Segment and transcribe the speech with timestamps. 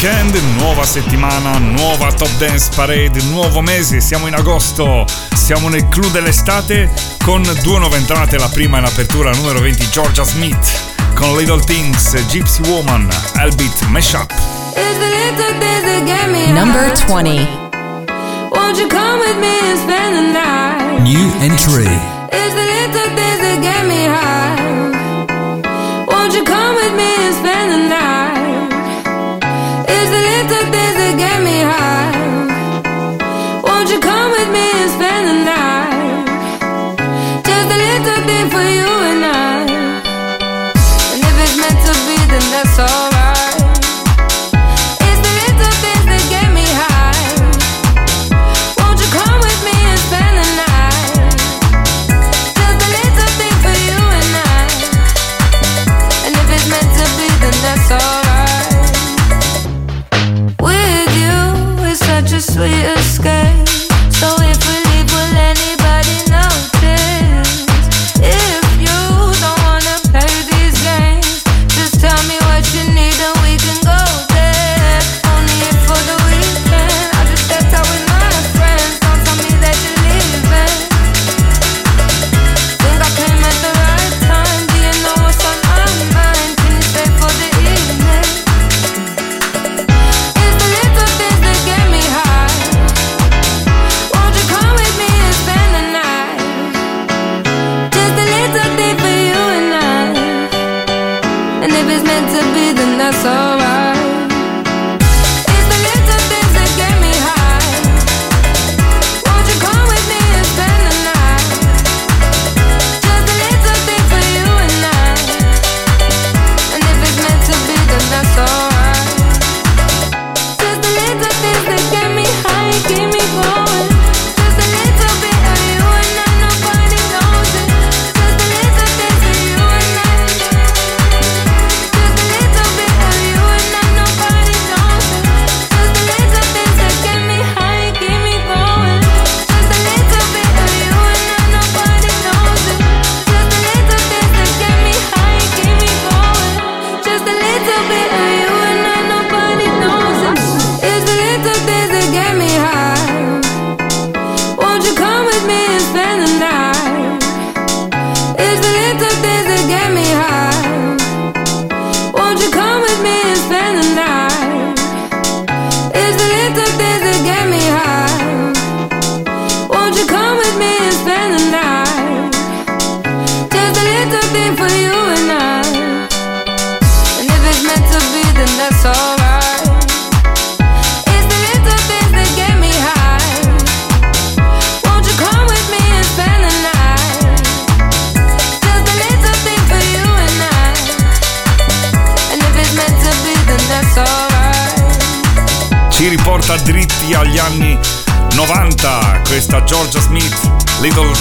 [0.00, 6.08] Weekend, nuova settimana, nuova Top Dance Parade, nuovo mese, siamo in agosto, siamo nel clou
[6.10, 6.88] dell'estate
[7.24, 10.70] con due nuove entrate, la prima è l'apertura numero 20 Georgia Smith
[11.14, 14.32] con Little Things, Gypsy Woman, Albit Mashup.
[16.52, 17.48] Number 20
[18.50, 18.88] Won't you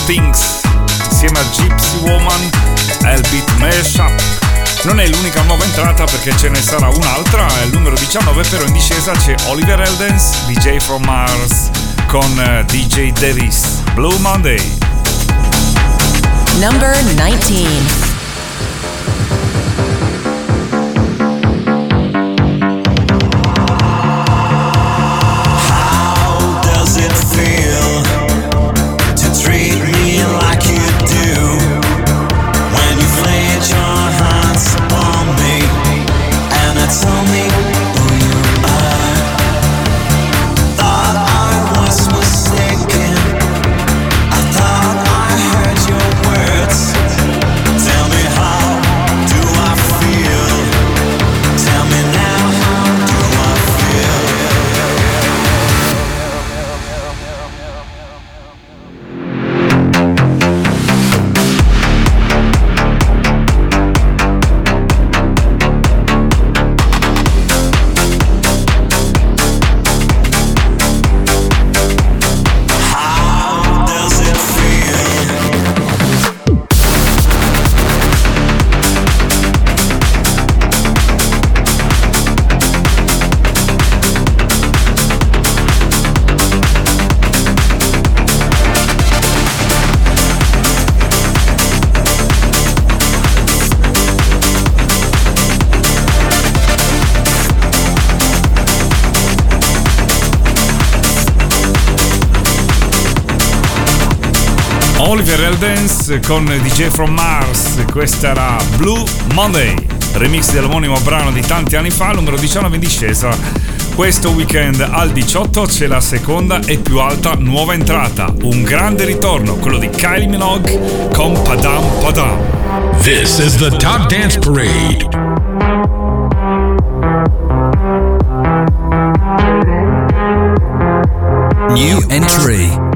[0.05, 0.61] Things
[1.09, 2.49] insieme a Gypsy Woman
[3.03, 4.11] e il beat Mashup.
[4.83, 8.71] Non è l'unica nuova entrata perché ce ne sarà un'altra, il numero 19 però in
[8.71, 11.69] discesa c'è Oliver Eldens, DJ from Mars
[12.07, 14.77] con eh, DJ Davis, Blue Monday.
[16.59, 18.15] Number 19
[105.07, 109.73] Oliver Eldens con DJ From Mars, questa era Blue Monday,
[110.15, 113.29] remix dell'omonimo brano di tanti anni fa, numero 19 in discesa.
[113.95, 119.55] Questo weekend al 18 c'è la seconda e più alta nuova entrata, un grande ritorno,
[119.55, 122.39] quello di Kylie Minogue con Padam Padam.
[123.01, 125.07] This is the Top Dance Parade.
[131.69, 132.87] New entry.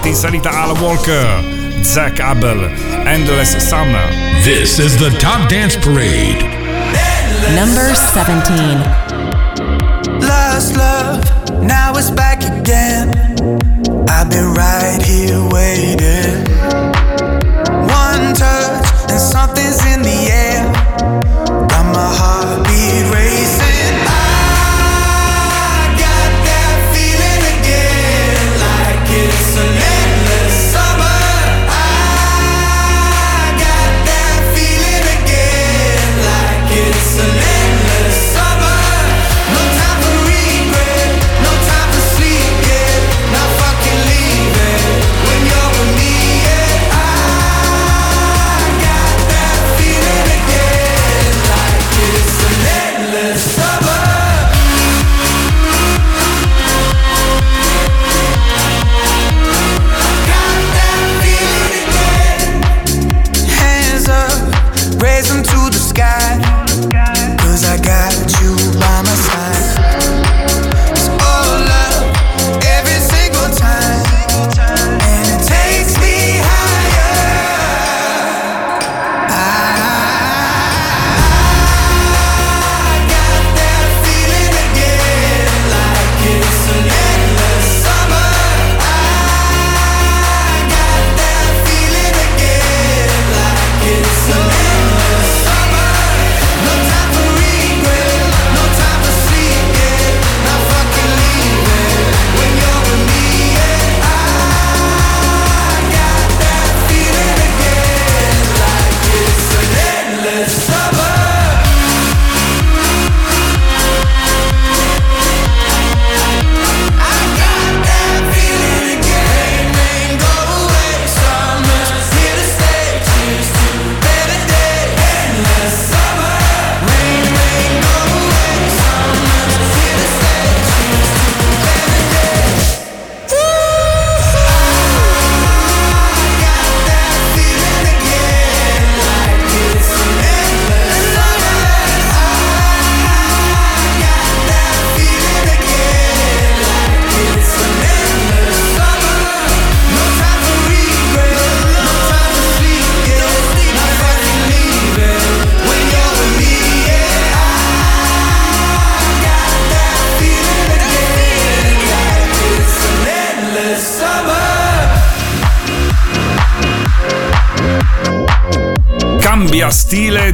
[0.00, 2.64] set in salita Alan Walker, Zach Abel,
[3.06, 4.06] Endless Summer.
[4.42, 6.42] This is the Top Dance Parade.
[7.54, 8.80] Number 17.
[10.20, 13.10] Lost love, now it's back again.
[14.08, 16.44] I've been right here waiting.
[17.88, 20.72] One touch, and something's in the air.
[21.68, 22.69] Got my heart.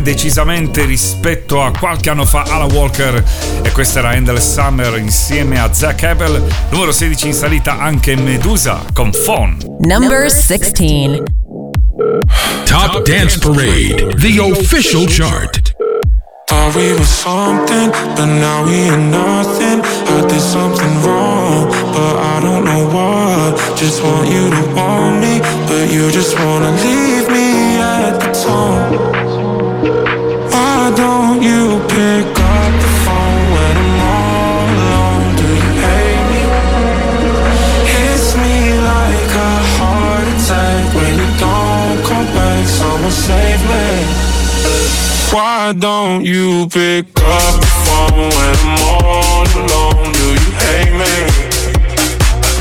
[0.07, 3.21] decisamente rispetto a qualche anno fa alla Walker
[3.63, 8.85] e questa era Endless Summer insieme a Zach Abel, numero 16 in salita anche Medusa
[8.93, 9.57] con Phone.
[9.81, 11.25] Number 16
[12.67, 15.75] Top Dance Parade, the official chart.
[16.47, 19.83] Thought we were something, but now we are nothing.
[19.83, 23.77] I did something wrong, but I don't know what.
[23.77, 29.16] Just want you to want me, but you just wanna leave me at the top.
[45.67, 50.13] Why don't you pick up the phone when I'm all alone?
[50.13, 51.15] Do you hate me?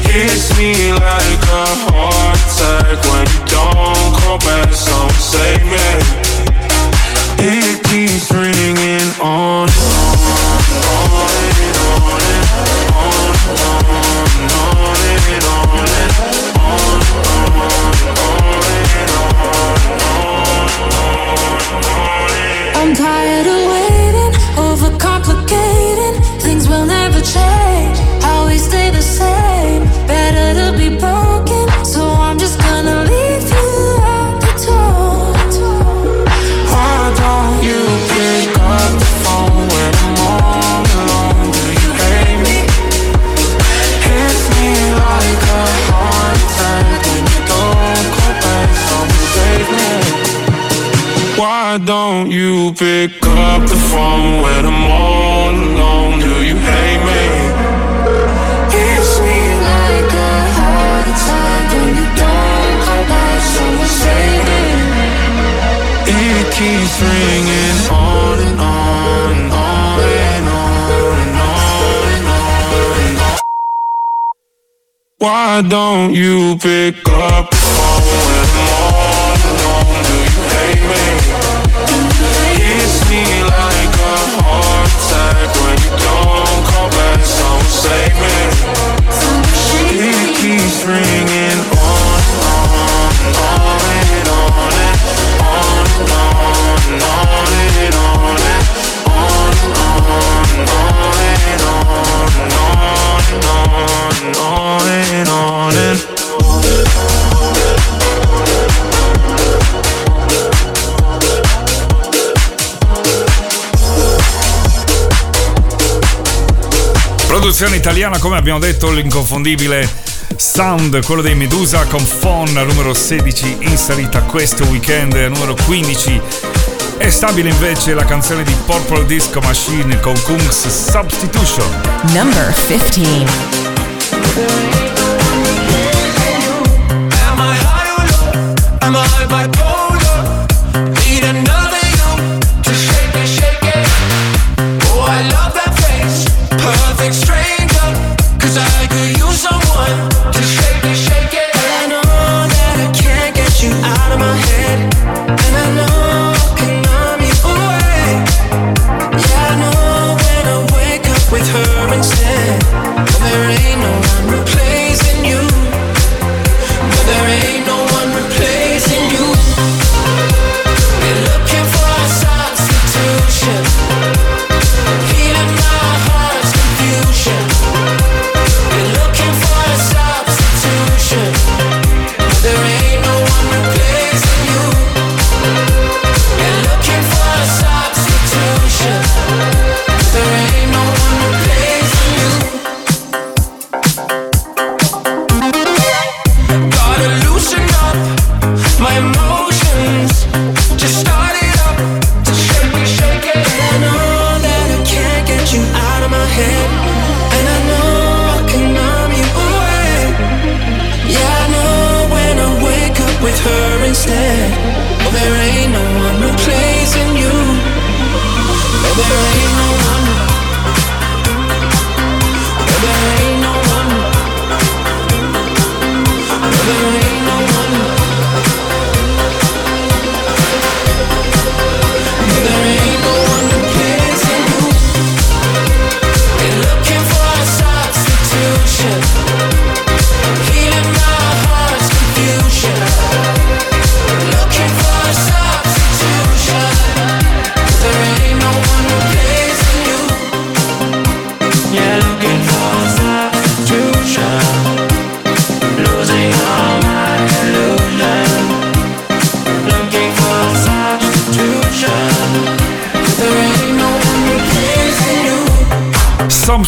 [0.01, 4.73] Kiss me like a heart attack when you don't call back.
[4.73, 6.24] Someone save me.
[75.61, 77.04] don't you pick
[117.55, 119.89] produzione italiana, come abbiamo detto, l'inconfondibile
[120.35, 126.21] Sound, quello dei Medusa con Fon numero 16 inserita questo weekend, numero 15
[126.97, 131.69] è stabile invece la canzone di Purple Disco Machine con Kungs Substitution.
[132.11, 133.25] Number 15.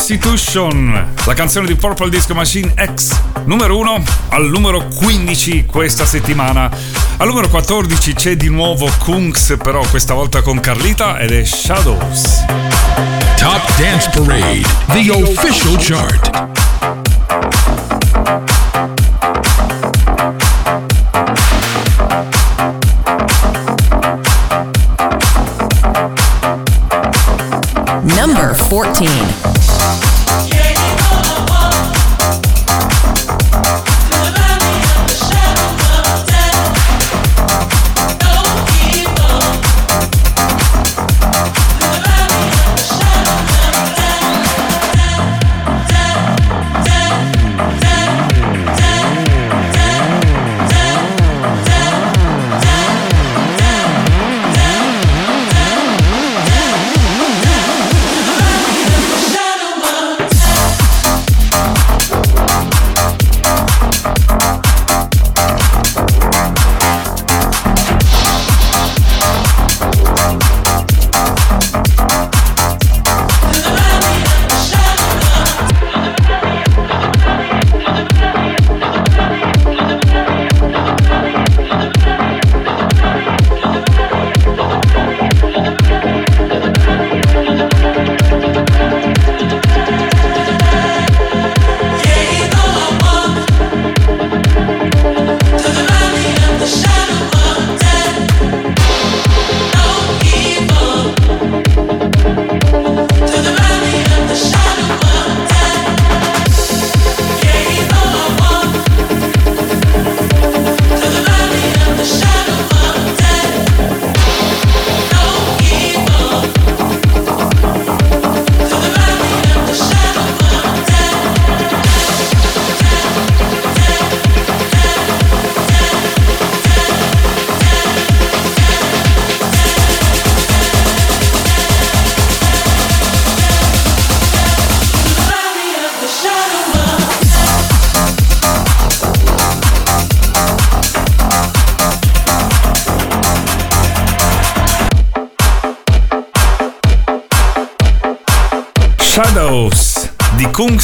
[0.08, 6.72] Substitution, la canzone di Purple Disco Machine X, numero 1 al numero 15 questa settimana.
[7.18, 12.46] Al numero 14 c'è di nuovo Kungs, però questa volta con Carlita ed è Shadows.
[13.36, 16.56] Top Dance Parade, the official chart.
[28.16, 29.47] Number 14.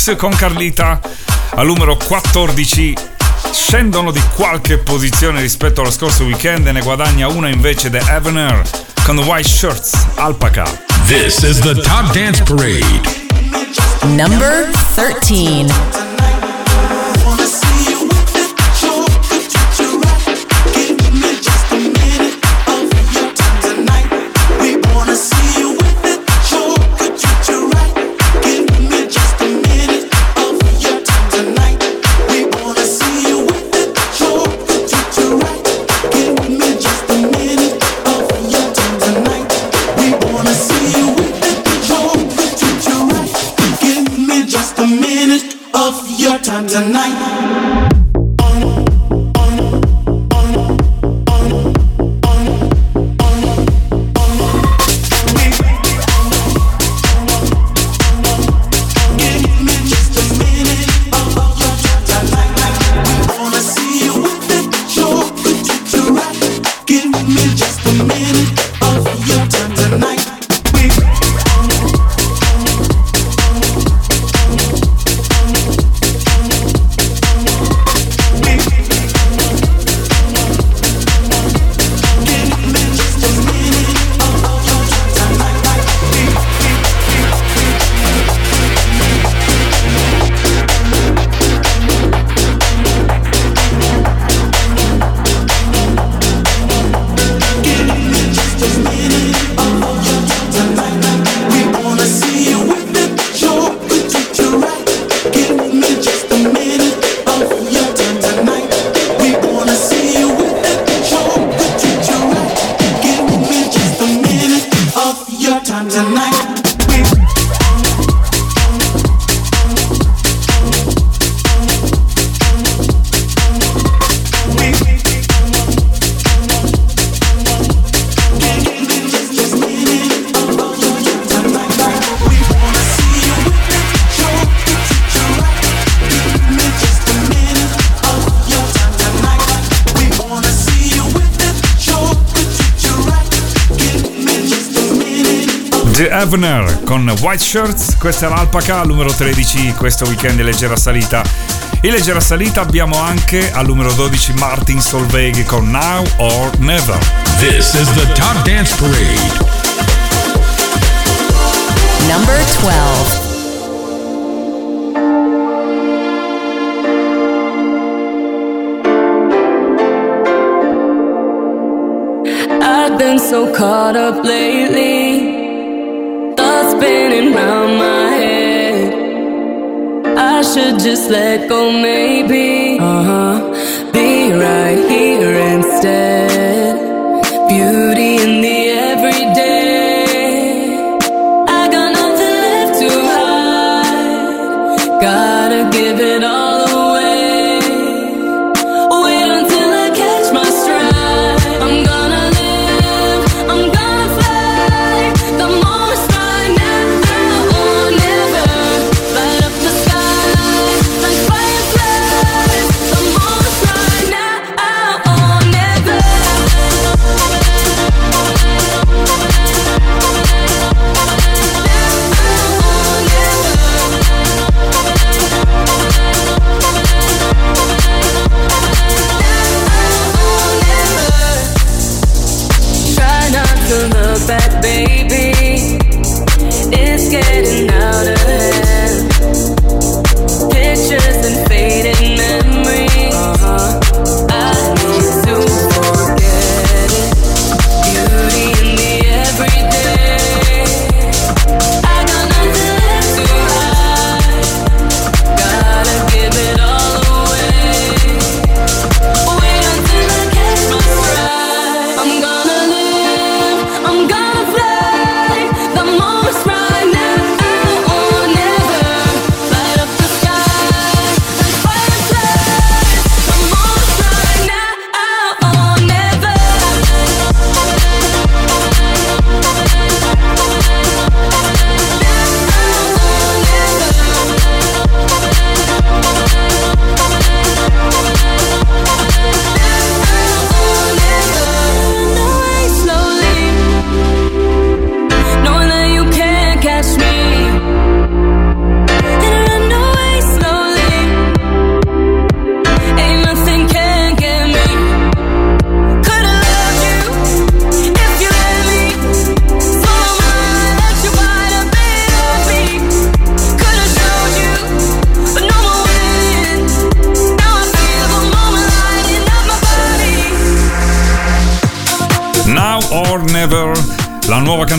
[0.03, 0.99] Con Carlita
[1.55, 2.93] al numero 14
[3.53, 8.61] scendono di qualche posizione rispetto allo scorso weekend e ne guadagna una invece The Evener
[9.05, 10.65] con White Shirts Alpaca.
[11.07, 13.01] This is the Top Dance Parade.
[14.01, 16.02] Number 13.
[146.23, 151.21] Avner con White Shirts, questa è l'Alpaca, numero 13, questo weekend è leggera salita.
[151.81, 156.97] In leggera salita abbiamo anche al numero 12 Martin Solveig con Now or Never.
[157.39, 159.45] This is the Top Dance Parade.
[162.07, 163.31] Number 12.
[172.95, 175.32] been so caught up lately
[176.83, 178.93] spinning round my head.
[180.17, 182.77] I should just let go, maybe.
[182.77, 183.91] Uh huh.
[183.93, 186.12] Be right here instead.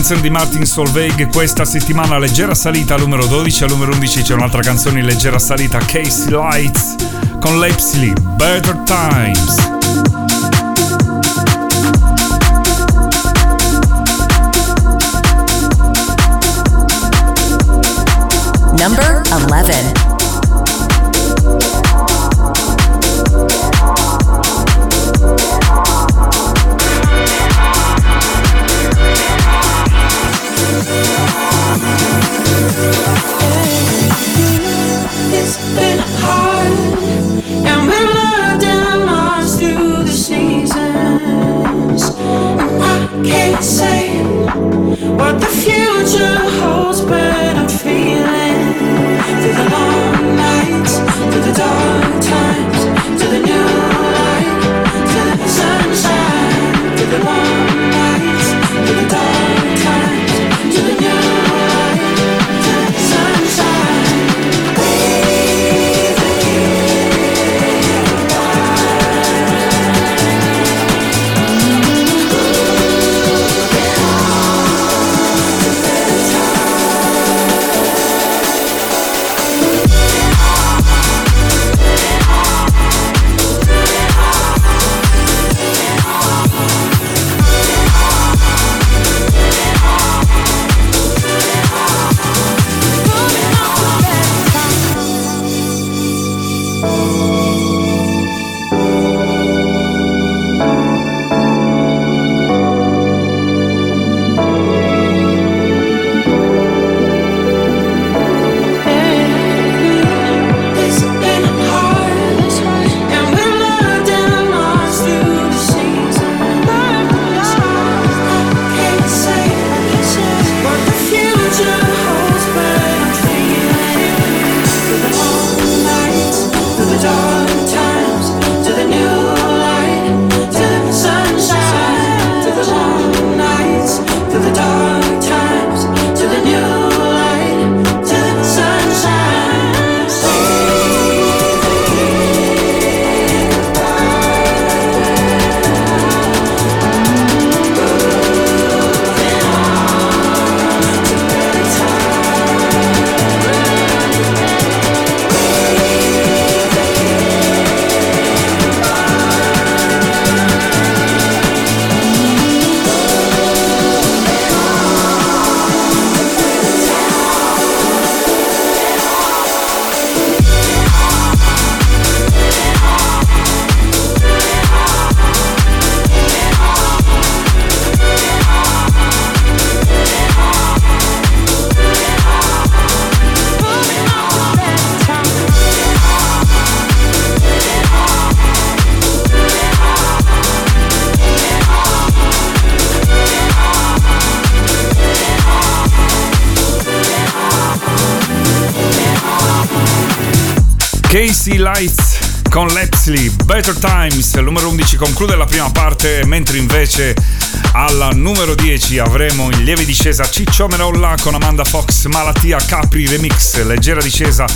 [0.05, 4.35] canzone di Martin Solveig questa settimana leggera salita al numero 12 al numero 11 c'è
[4.35, 6.95] un'altra canzone in leggera salita Casey Lights
[7.39, 9.55] con Lepsley Better Times.
[18.77, 19.94] Number 11
[43.27, 44.23] can't say
[45.17, 48.73] what the future holds, but I'm feeling
[49.41, 52.44] through the long nights, through the dark times.
[201.45, 202.17] Casey Lights
[202.49, 207.15] con Lepsley, Better Times, numero 11 conclude la prima parte, mentre invece
[207.73, 213.63] alla numero 10 avremo in lieve discesa Ciccio Merolla con Amanda Fox, Malattia Capri Remix,
[213.63, 214.47] leggera discesa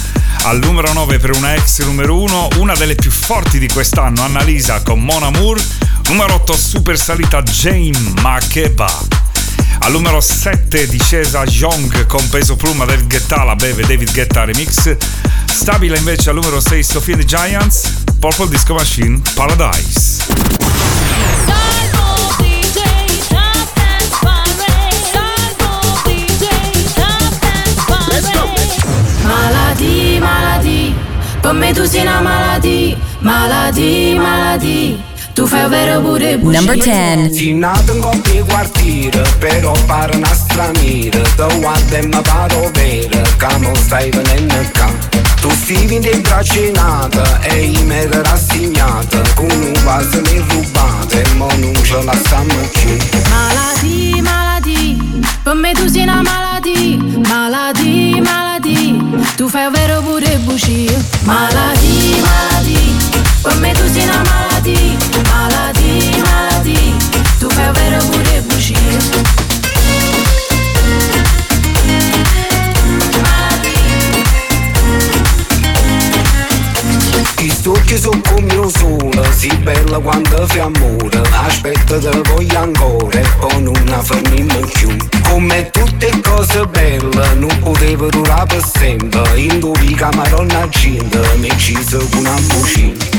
[0.46, 4.82] al numero 9 per una ex numero 1, una delle più forti di quest'anno, Annalisa
[4.82, 5.62] con Mon Amour,
[6.08, 9.29] numero 8 super salita Jane Makeba.
[9.80, 14.96] Al numero 7 discesa Young con peso pluma David Guetta, la beve David Guetta remix.
[15.46, 20.24] Stabile invece al numero 6 Sofia the Giants, Purple Disco Machine, Paradise.
[29.24, 30.94] Maladie, maladie,
[31.42, 35.10] per me tu sei una maladie, maladie, maladie.
[35.34, 37.34] Tu fai un vero pure Number 10.
[37.34, 43.22] Si nato in coppia quartiere, però pare una straniera Te guarda e mi paro vera,
[43.38, 44.92] che non stai venendo qua
[45.40, 51.34] Tu vivi in bracinata e io mi ero rassegnata Con un vaso mi rubate e
[51.36, 52.98] mo non ce la stiamo più
[53.30, 54.98] Maladie, maladie,
[55.44, 58.98] per me tu sei una maladie, maladie, maladie.
[59.36, 60.94] Tu fai un vero pure bugie.
[61.24, 64.98] Maladie, maladie, per me tu sei una maladie,
[65.32, 66.96] maladie, maladie.
[67.40, 69.38] Tu fai un vero pure bugie.
[77.42, 83.18] I stucchi sono come un sole, si bella quando fi amore Aspetta te voglio ancora
[83.18, 89.60] e poi non fermiamo più Come tutte cose belle, non potevo durare per sempre In
[89.60, 93.19] due camaronna gente, mi ci sono una bucina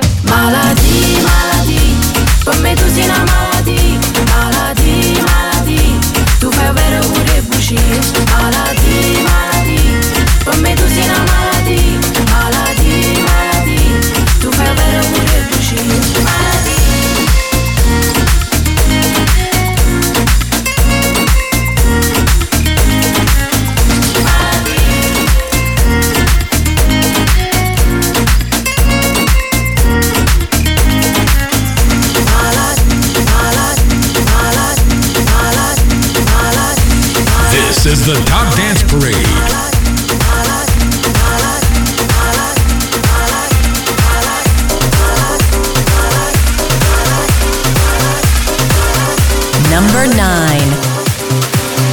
[38.01, 39.15] is the Top Dance Parade.
[49.69, 50.89] Number 9.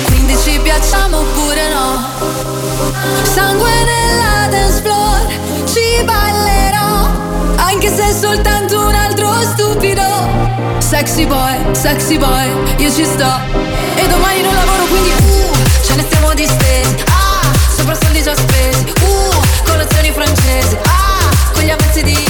[0.06, 2.04] Quindi ci piacciamo oppure no?
[3.22, 5.26] Sangue nella dance floor,
[5.64, 7.08] ci ballerò
[7.56, 10.02] Anche se è soltanto un altro stupido
[10.78, 13.40] Sexy boy, sexy boy, io ci sto
[13.94, 15.47] E domani non lavoro quindi uh,
[15.98, 16.94] ne stiamo distesi.
[17.06, 18.92] Ah, sopra soldi già spesi.
[19.00, 19.34] Uh,
[19.64, 20.76] colazioni francesi.
[20.84, 22.27] Ah, con gli avanzi di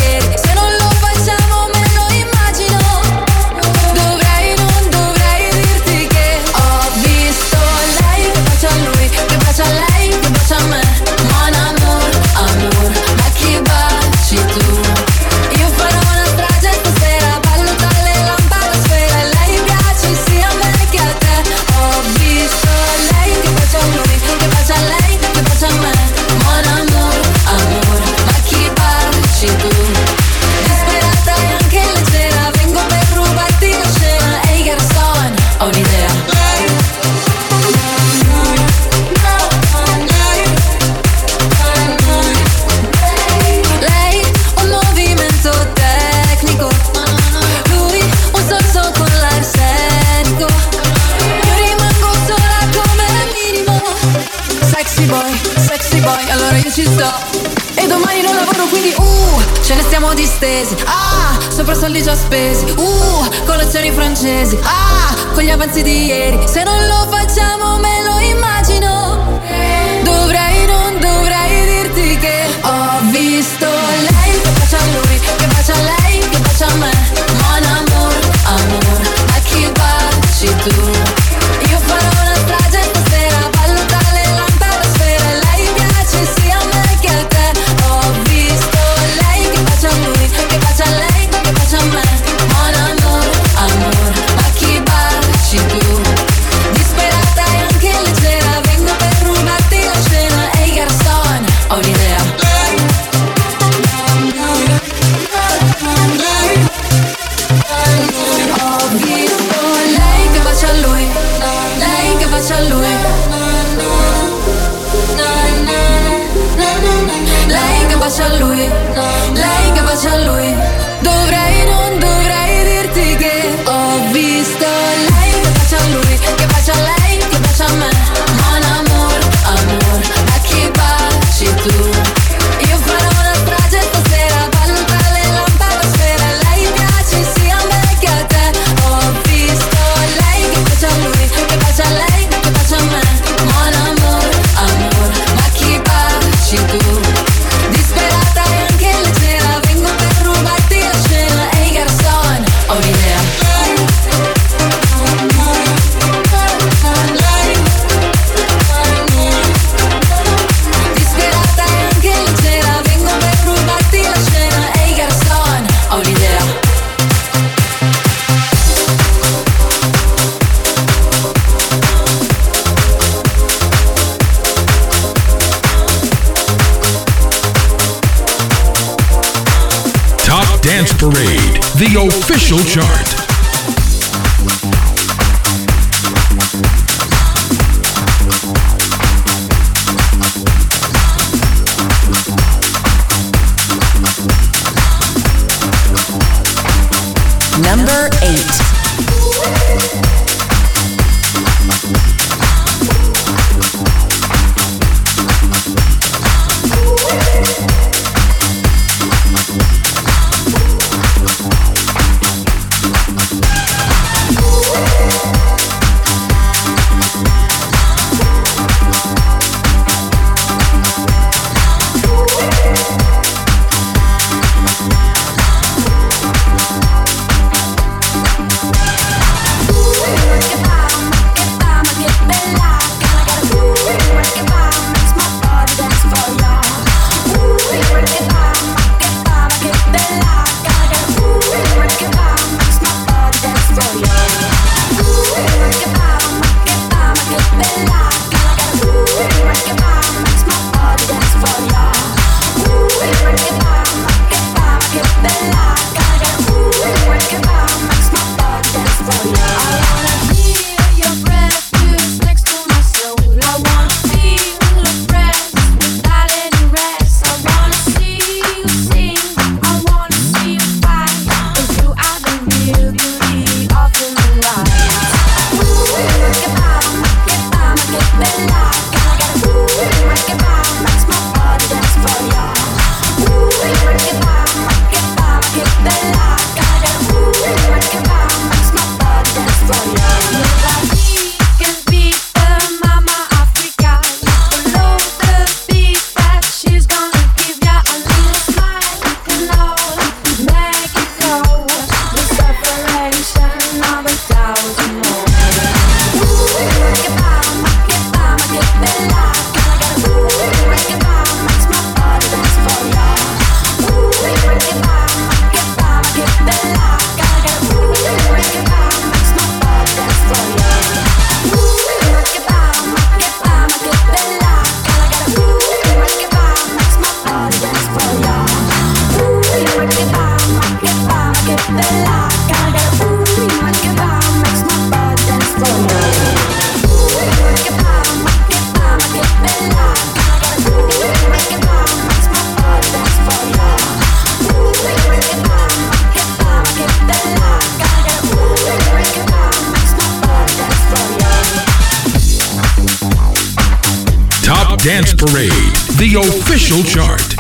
[354.85, 355.51] Dance Parade,
[355.99, 357.35] the official chart.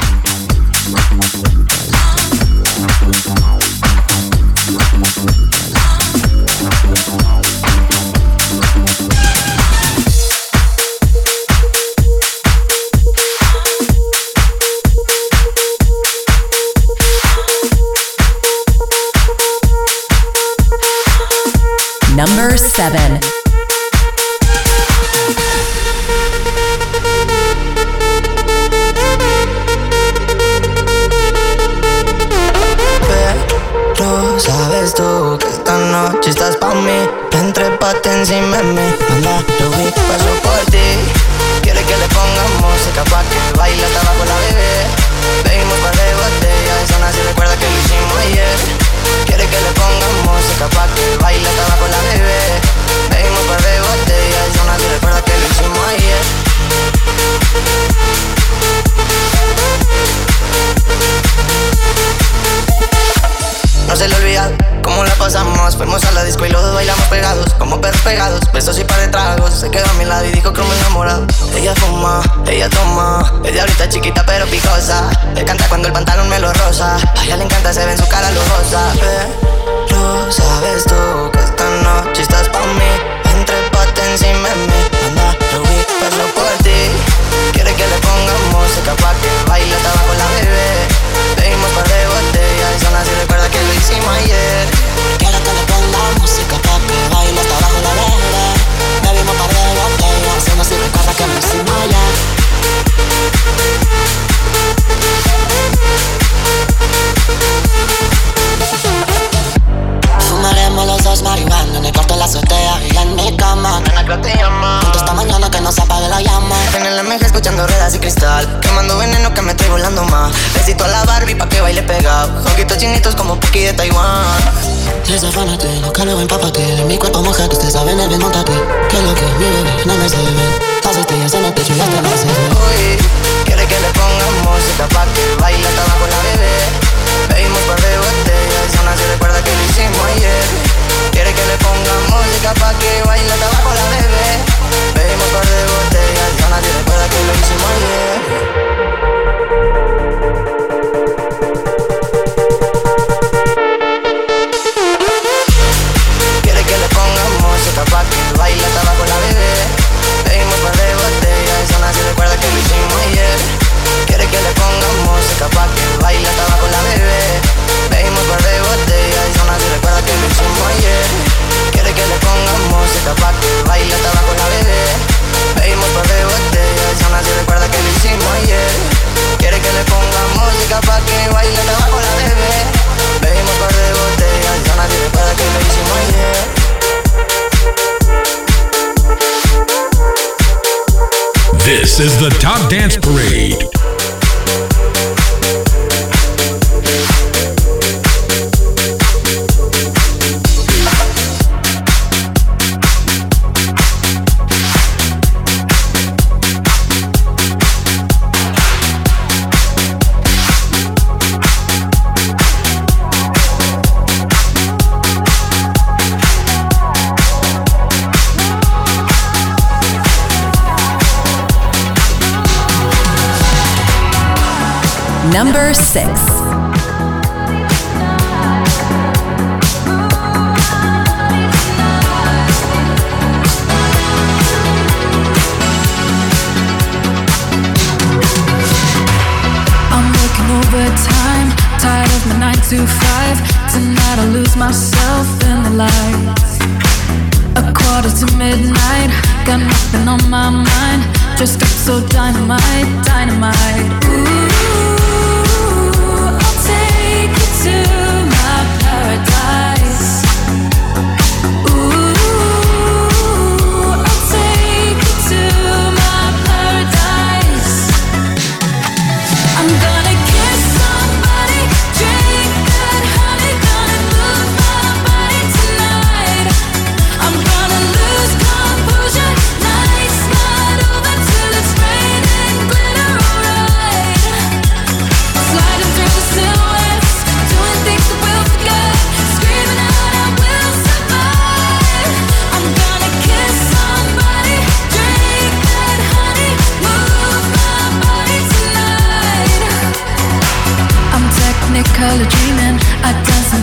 [22.16, 23.47] Number 7.
[118.08, 118.60] Cristal.
[118.62, 120.32] Quemando veneno que me estoy volando más.
[120.54, 122.42] Besito a la Barbie pa' que baile pegado.
[122.46, 124.24] Ojitos chinitos como Puki de Taiwán.
[125.06, 126.62] Desafánate, no calo empápate.
[126.76, 128.52] De mi cuerpo mojado, usted sabe, neve, montate.
[128.88, 130.32] Que lo que mi bebé no me se ve.
[130.84, 132.96] Las estrellas en el techo y hasta las Uy,
[133.44, 136.56] quiere que le pongamos música pa' que baile hasta abajo la bebé.
[137.28, 140.67] Bebimos par de botellas, esa nace recuerda que lo hicimos ayer.
[141.18, 144.38] Quiere que le pongamos música pa' que baile hasta abajo la bebé.
[144.94, 148.18] Bebimos par de botellas, esa nace recuerda que lo hicimos ayer.
[156.42, 159.50] Quiere que le pongamos música pa' que baile hasta abajo la bebé.
[160.22, 163.38] Bebimos par de botellas, esa nace recuerda que lo hicimos ayer.
[164.06, 166.47] Quiere que le pongamos música pa' que baile hasta
[172.08, 172.88] le pongamos
[174.36, 174.80] la bebé.
[175.56, 178.70] Bebimos de botellas, esa nace recuerda que lo hicimos ayer.
[179.38, 182.54] Quiere que le pongamos música pa' que baile la bebé.
[183.20, 186.36] Bebimos de botellas, esa nace recuerda que lo hicimos ayer.
[191.64, 193.77] This is the Top Dance Parade.
[225.32, 226.08] Number 6.
[239.92, 243.36] I'm working overtime, tired of my nine to five.
[243.70, 246.58] Tonight I lose myself in the lights.
[247.56, 249.10] A quarter to midnight,
[249.44, 251.02] got nothing on my mind.
[251.36, 254.04] Dressed up so dynamite, dynamite.
[254.06, 254.57] Ooh,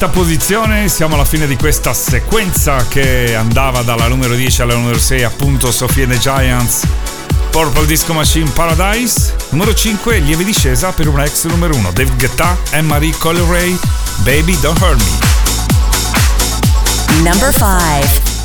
[0.00, 4.98] questa posizione siamo alla fine di questa sequenza che andava dalla numero 10 alla numero
[4.98, 6.86] 6, appunto Sofia the Giants,
[7.50, 9.34] Purple Disco Machine Paradise.
[9.50, 13.78] Numero 5, lieve discesa per una ex numero 1, Dave Guetta e Marie Colleray,
[14.22, 15.18] Baby Don't Hurt Me.
[17.22, 18.39] Number 5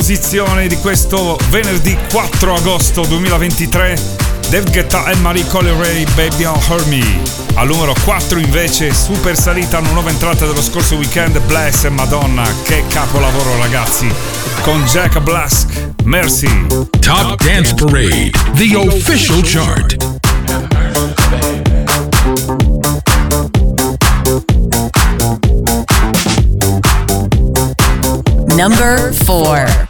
[0.00, 4.00] posizione di questo venerdì 4 agosto 2023.
[4.48, 7.04] David Guetta e Marie Colleray, Baby on Hurt Me.
[7.56, 12.50] Al numero 4 invece, super salita, una nuova entrata dello scorso weekend, Bless e Madonna.
[12.64, 14.10] Che capolavoro ragazzi.
[14.62, 15.68] Con Jack Blask,
[16.04, 16.66] Mercy.
[17.00, 19.96] Top Dance Parade, the official chart.
[28.56, 29.89] Number 4.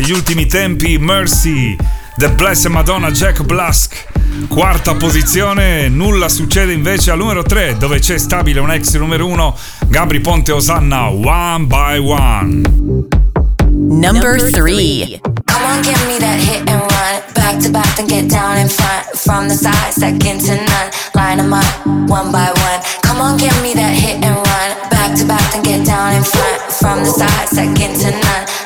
[0.00, 1.76] Degli ultimi tempi, Mercy,
[2.16, 4.06] The Blessed Madonna Jack Blask.
[4.48, 9.56] Quarta posizione, nulla succede invece al numero 3, dove c'è stabile un ex numero 1,
[9.86, 12.60] Gabri Ponte Osanna, One by One.
[13.70, 15.20] Number 3.
[15.44, 17.22] Come on, give me that hit and run.
[17.34, 19.14] Back to back, then get down in front.
[19.14, 20.90] From the side, second to none.
[21.14, 22.80] Line 'em up, one by one.
[23.02, 24.88] Come on, give me that hit and run.
[24.90, 26.72] Back to back, then get down in front.
[26.80, 28.53] From the side, second to none.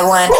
[0.00, 0.39] I one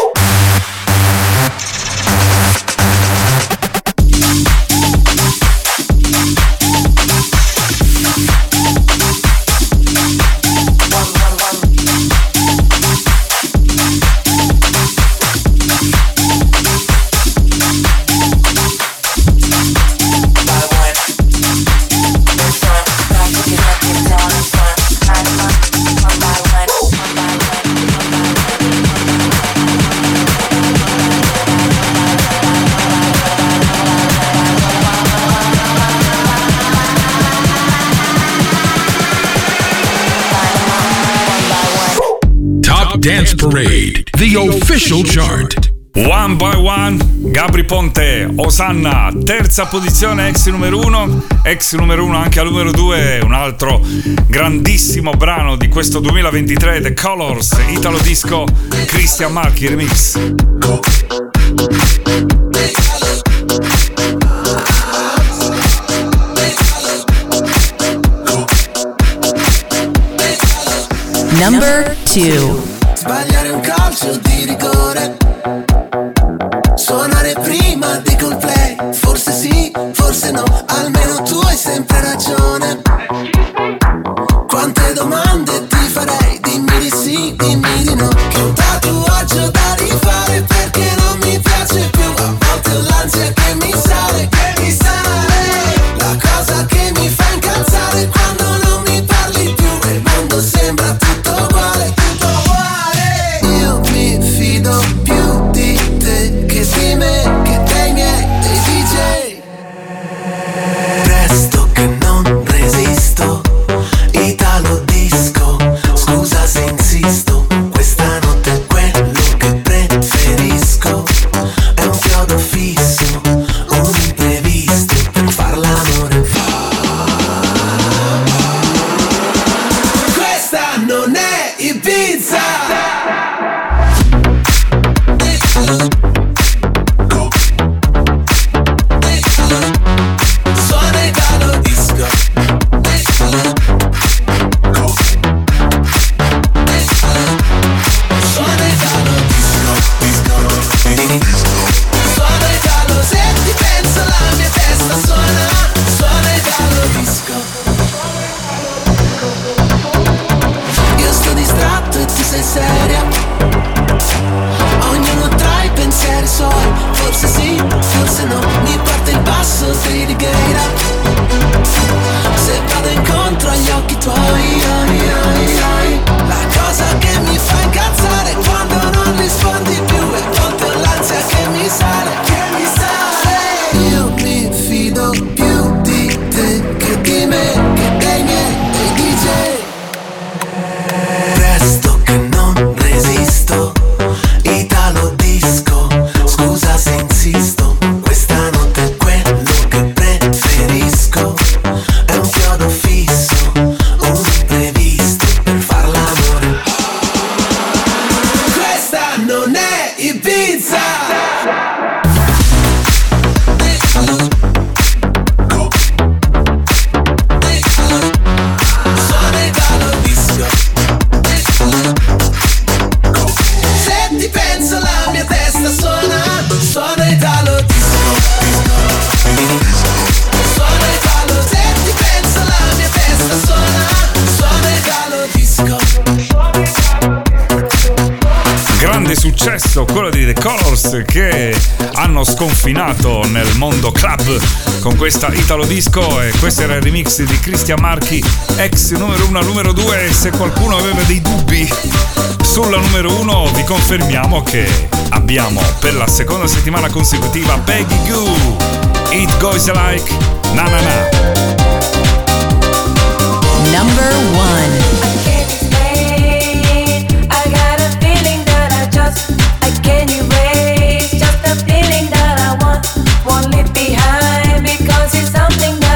[45.01, 45.69] Global Chart.
[45.93, 46.97] One by one,
[47.31, 53.19] Gabri Ponte, Osanna, terza posizione ex numero uno, ex numero uno anche al numero due,
[53.21, 53.81] un altro
[54.27, 58.45] grandissimo brano di questo 2023, The Colors, Italo Disco,
[58.85, 60.17] Christian Marchi Remix.
[71.37, 72.79] Number two.
[73.01, 74.30] Sbagliare un calcio
[242.61, 244.39] raffinato nel mondo club
[244.81, 248.23] con questa Italo Disco e questo era il remix di Cristian Marchi,
[248.57, 250.11] ex numero 1 numero 2.
[250.13, 251.67] Se qualcuno aveva dei dubbi
[252.43, 258.57] sulla numero 1 vi confermiamo che abbiamo per la seconda settimana consecutiva Peggy Goo,
[259.09, 260.15] It Goes Like,
[260.53, 261.09] Na Na Na.
[263.71, 265.01] Number 1
[269.83, 270.20] can you
[273.25, 275.90] won't leave behind because it's something that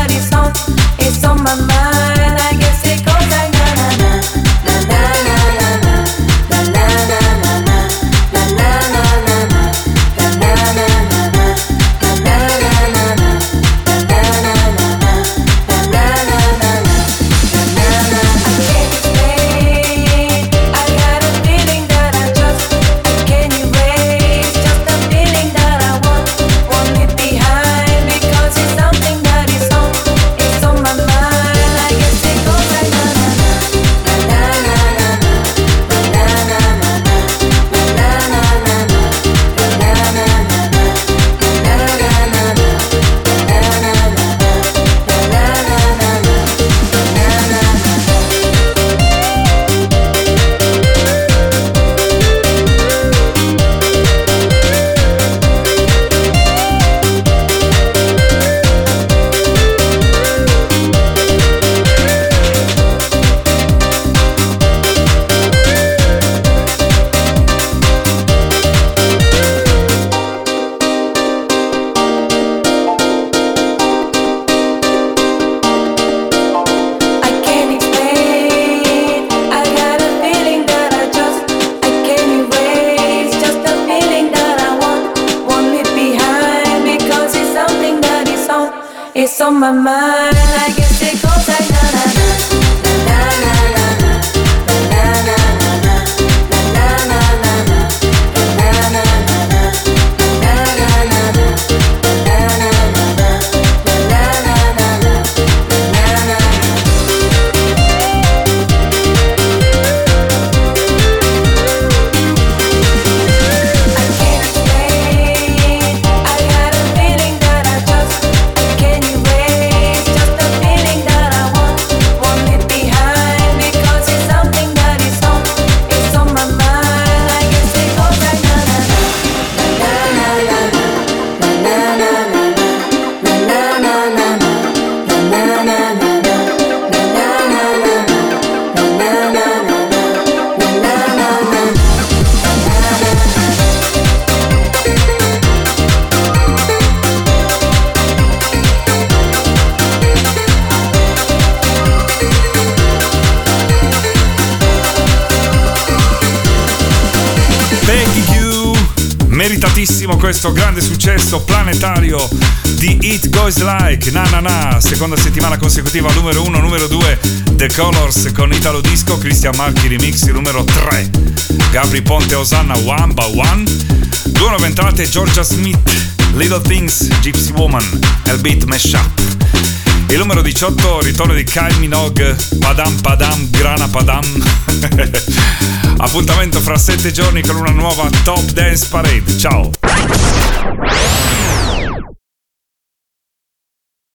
[89.66, 90.35] my mind.
[163.96, 168.82] Like, na na na, seconda settimana consecutiva numero 1, numero 2, The Colors con Italo
[168.82, 171.10] Disco, Christian Marchi Remix numero 3,
[171.72, 173.64] Gabri Ponte Osanna One by One,
[174.34, 175.80] due nuove entrate Georgia Smith,
[176.34, 177.86] Little Things, Gypsy Woman,
[178.26, 179.10] El Beat Mashup.
[180.10, 184.26] Il numero 18, ritorno di Kyle Minogue, Padam Padam, Grana Padam.
[186.00, 189.38] Appuntamento fra sette giorni con una nuova Top Dance Parade.
[189.38, 189.75] Ciao!